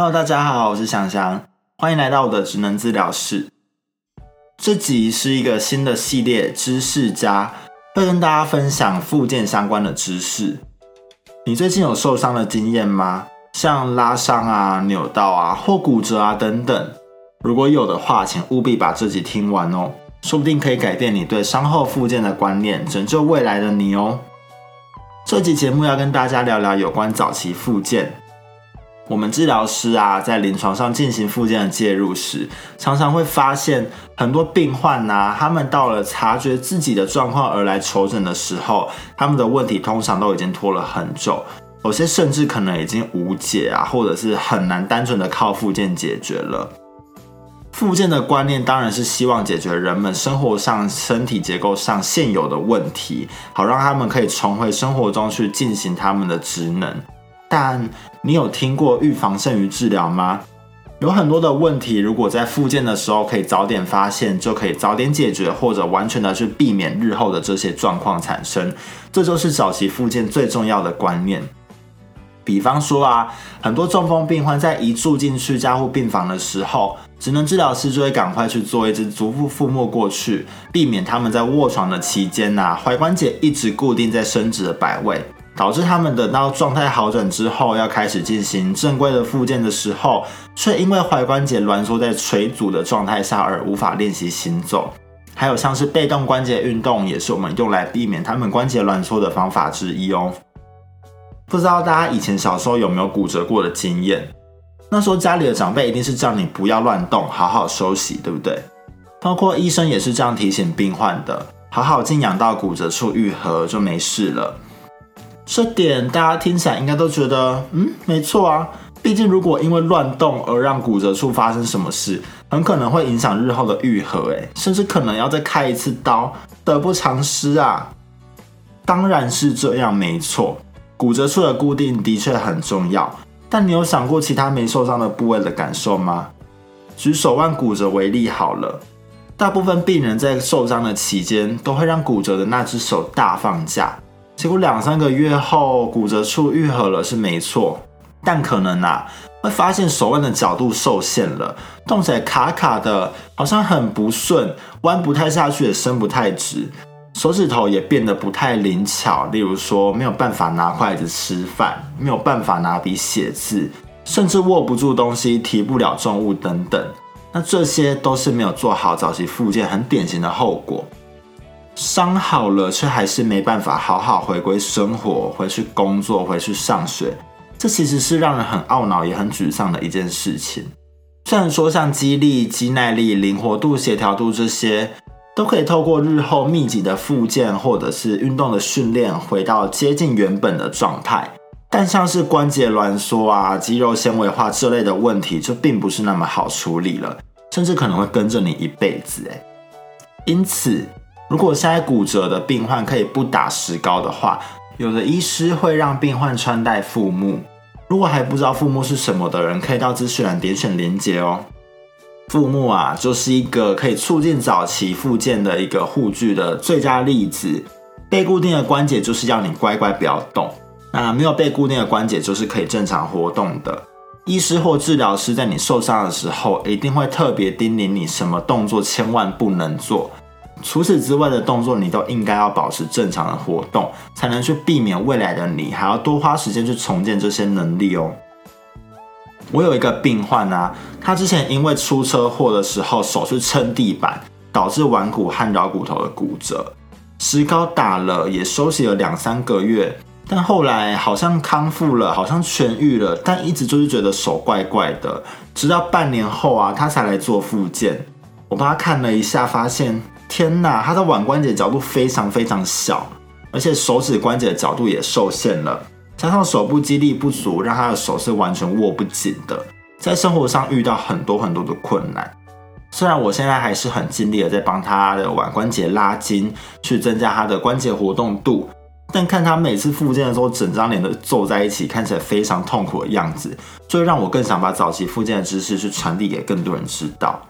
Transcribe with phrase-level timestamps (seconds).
[0.00, 1.42] Hello，大家好，我是香香，
[1.76, 3.48] 欢迎来到我的职能治疗室。
[4.56, 7.52] 这集是一个新的系列，知识家
[7.96, 10.58] 会跟大家分享附件相关的知识。
[11.46, 13.26] 你最近有受伤的经验吗？
[13.54, 16.90] 像拉伤啊、扭到啊或骨折啊等等。
[17.40, 19.90] 如果有的话，请务必把这集听完哦，
[20.22, 24.20] 说不定可以改变你对伤后复健的观念，拯救未来的你哦。
[25.26, 28.12] 这集节目要跟大家聊聊有关早期复健。
[29.08, 41.42] 我们治疗师啊，在临床上进行复健的介入时，常常会发现很多病患呐，他们到了察觉自己的状况而来求诊的时候，他们的问题通常都已经拖了很久，
[41.84, 46.70] 有些甚至可能已经无解啊，或者是很难单纯的靠复健解决了。
[47.72, 56.94] 复健的观念当然是希望解决人们生活上、身体结构上现有的问题，好让他们可以重回生活中去进行他们的职能。
[57.48, 57.88] 但
[58.22, 60.40] 你有听过预防胜于治疗吗？
[61.00, 68.74] 有很多的问题，如果在复健的时候可以早点发现，就可以早点解决，或者完全的去避免日后的这些状况产生。
[69.12, 71.40] 这就是早期复健最重要的观念。
[72.42, 85.22] 比方说啊，很多中风病患在一住进去加护病房的时候，职能治疗师就会赶快去做一支足部覆没过去，避免他们在卧床的期间呐，踝关节一直固定在伸直的摆位。
[85.58, 94.94] 导致他们等到状态好转之后，要开始进行正规的复健的时候，却因为踝关节挛缩在垂阻的状态下而无法练习行走。
[95.34, 100.32] 还有像是被动关节运动，也是我们用来避免他们关节挛缩的方法之一哦。
[101.46, 104.28] 不知道大家以前小时候有没有骨折过的经验？
[104.88, 108.56] 那时候家里的长辈一定是叫你不要乱动，好好休息，对不对？
[109.20, 114.56] 包括医生也是这样提醒病患的：好好静养到骨折处愈合就没事了。
[115.50, 118.68] 这点大家听起来应该都觉得，嗯，没错啊。
[119.00, 126.30] 毕竟如果因为乱动而让骨折处发生什么事，很可能会影响日后的愈合，诶，甚至可能要再开一次刀，
[126.64, 127.88] 得不偿失啊。
[128.84, 130.58] 当然是这样，没错。
[130.98, 133.10] 骨折处的固定的确很重要，
[133.48, 136.28] 但你有想过其他没受伤的部位的感受吗？
[136.94, 138.78] 举手腕骨折为例好了，
[139.34, 143.98] 大部分病人在受伤的期间都会让骨折的那只手大放假。
[144.38, 147.76] 结果两三个月后，骨折处愈合了是没错，
[148.22, 149.04] 但可能啊
[149.42, 156.70] 会发现手腕的角度受限了，动起来卡卡的，好像很不顺，弯不太下去，也伸不太直，
[157.14, 159.26] 手指头也变得不太灵巧。
[159.32, 163.68] 例如说，没有办法拿筷子吃饭，没有办法拿笔写字，
[164.04, 166.80] 甚至握不住东西，提不了重物等等。
[167.32, 170.84] 那这些都是没有做好早期复健很典型的后果。
[171.78, 177.16] 伤好了，却还是没办法好好回归生活，回去工作，回去上学，
[177.56, 180.66] 这其实是让人很懊恼也很沮丧的一件事情。
[181.26, 184.90] 虽然说像肌力、肌耐力、灵活度、协调度这些，
[185.36, 191.30] 都可以透过日后密集的复健或者是运动的训练，回到接近原本的状态，
[191.70, 197.16] 但像是关节挛缩啊、肌肉纤维化这类的问题，就并不是那么好处理了，
[197.52, 199.22] 甚至可能会跟着你一辈子。
[199.28, 199.40] 诶
[200.26, 200.84] 因此。
[201.28, 204.40] 如果现在骨折的病患可以不打石膏的话，
[204.78, 207.38] 有的医师会让病患穿戴护木。
[207.86, 211.40] 如果还不知道护木是什么的人，可以到资讯栏点选连接哦。
[212.30, 217.64] 护木啊，就是一个可以促进早期复健的一个护具的最佳例子。
[218.10, 220.50] 被固定的关节就是要你乖乖不要动，
[220.92, 223.82] 那没有被固定的关节就是可以正常活动的。
[224.24, 230.10] 医师或治疗师在你受伤的时候，一定会特别叮咛你什么动作千万不能做。
[230.62, 238.12] 除此之外的动作，你都应该要保持正常的活动，才能去避免未来的你还要多花时间去重建这些能力哦。
[239.50, 244.20] 我有一个病患啊，他之前因为出车祸的时候手去撑地板，
[244.52, 246.72] 导致腕骨和桡骨头的骨折，
[247.18, 249.96] 石膏打了也休息了两三个月，
[250.28, 255.22] 但后来好像康复了，好像痊愈了，但一直就是觉得手怪怪的，
[255.54, 258.04] 直到半年后啊，他才来做复健。
[258.50, 260.02] 我帮他看了一下，发现。
[260.28, 263.06] 天呐，他的腕关节角度非常非常小，
[263.50, 265.82] 而且手指关节的角度也受限了，
[266.16, 269.64] 加上手部肌力不足，让他的手是完全握不紧的，
[269.98, 272.30] 在生活上遇到很多很多的困难。
[272.90, 276.52] 虽然我现在还是很尽力的在帮他的腕关节拉筋，
[276.82, 278.68] 去增加他的关节活动度，
[279.12, 287.40] 但看他每次复健的时候，整张脸都皱在一起，看起来非常痛苦的样子，就会让我更想把早期复健的知识去传递给更多人知道。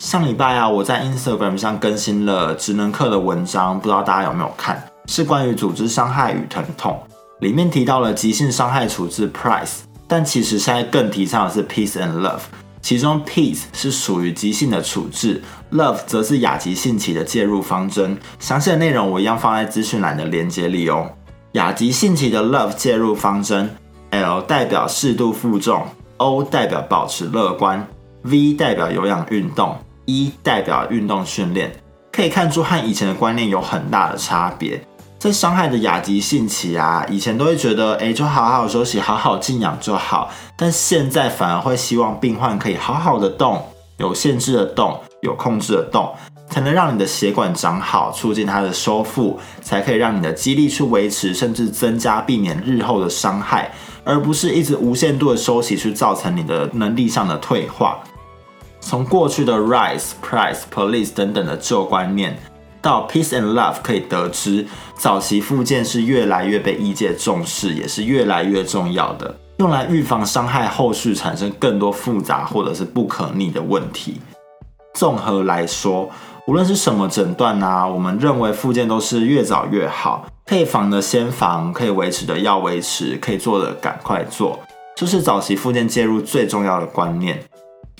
[0.00, 4.82] 上礼拜啊，我在 Instagram 上更新了职能课的文章，不知道大家有没有看？
[5.04, 6.98] 是关于组织伤害与疼痛，
[7.40, 12.40] 里面提到了急性伤害处置 Price，但其实现在更提倡的是 peace and love，
[12.80, 15.42] 其中 peace 是属于急性的处置
[15.72, 18.16] ，love 则是亚急性期的介入方针。
[18.38, 21.10] 详细的内容我一样放在资讯栏的连接里哦。
[21.52, 23.76] 亚急性期的 love 介入方针
[24.12, 25.84] ，L 代表适度负重
[26.16, 27.86] ，O 代表保持乐观
[28.22, 29.76] ，V 代表有氧运动
[30.10, 31.72] 一代表运动训练。
[32.12, 34.82] 可以看出和以前的观念有很大的差别。
[35.18, 40.30] 在伤害的亚急性期啊，以前都会觉得，哎，就好好休息，好好静养就好。
[40.56, 43.62] 但现在反而会希望病患可以好好的动，
[43.98, 46.10] 有限制的动，有控制的动，
[46.48, 53.70] 才能让你的血管长好，促进它的修复，才可以让你的肌力去维持，甚至增加，避免日后的伤害，
[54.04, 57.98] 而不是一直无限度的休息去造成你的能力上的退化。
[58.80, 62.36] 从过去的 rise、price、police 等等的旧观念，
[62.80, 64.66] 到 peace and love，可以得知，
[64.96, 74.20] 早期复健是越来越被医界重视，也是越来越重要的，用来预防伤害后续产生更多复杂或者是不可逆的问题。
[74.94, 76.10] 综合来说，
[76.46, 84.58] 无论是什么诊断啊，我们认为复健都是越早越好，可以防的先防，可以维持的要维持，可以做的赶快做，
[84.96, 87.40] 这是早期复健介入最重要的观念。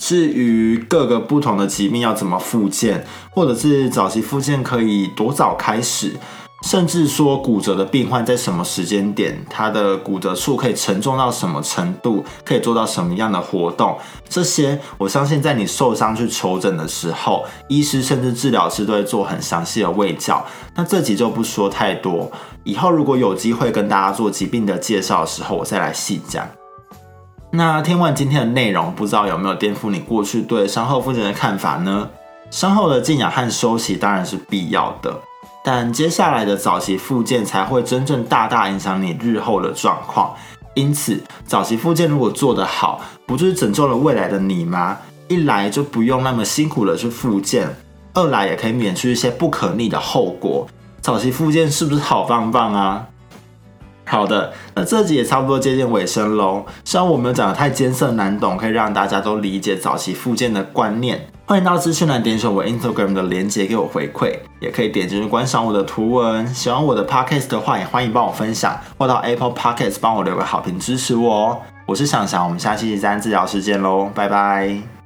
[0.01, 6.17] 至于各个不同的疾病要怎么复健，或者是早期复健可以多早开始，
[6.63, 13.95] 甚至说骨折的病患在什么时间点，他的骨折处可以承重到什么程度，可以做到什么样的活动，
[14.27, 20.43] 这些我相信在你受伤去求诊的时候，医师甚至治疗师都会做很详细的卫教。
[20.75, 22.33] 那这集就不说太多，
[22.65, 26.49] 以后如果有机会跟大家做疾病的介绍的时候，我再来细讲。
[27.53, 32.09] 那听完今天的内容，不知道有没有颠覆你过去对伤后复健的看法呢？
[32.51, 35.13] 伤后的静养和休息当然是必要的，
[35.65, 40.33] 但接下来的早期复健才会真正大大影响你日后的状况。
[40.75, 44.99] 因此，早期复健如果做得好，不就是拯救了未来的你吗？
[45.27, 47.69] 一来就不用那么辛苦的去复健，
[48.15, 50.69] 二来也可以免去一些不可逆的后果。
[51.01, 53.07] 早期复健是不是好棒棒啊？
[54.11, 56.67] 好的，那这集也差不多接近尾声喽。
[56.85, 61.29] 虽然我没有讲的太艰涩难懂，可以让大家都理解早期复健的观念。
[61.47, 66.45] 欢迎到资讯栏点选我 Instagram 的链接给我回馈，也可以点进去观赏我的图文。
[66.49, 71.59] 喜欢我的 Podcast 的话，也欢迎帮我分享，或到 Apple Podcast 帮我留个好评支持我哦。
[71.87, 75.00] 我是想想，我们下期三治疗时间喽，拜拜。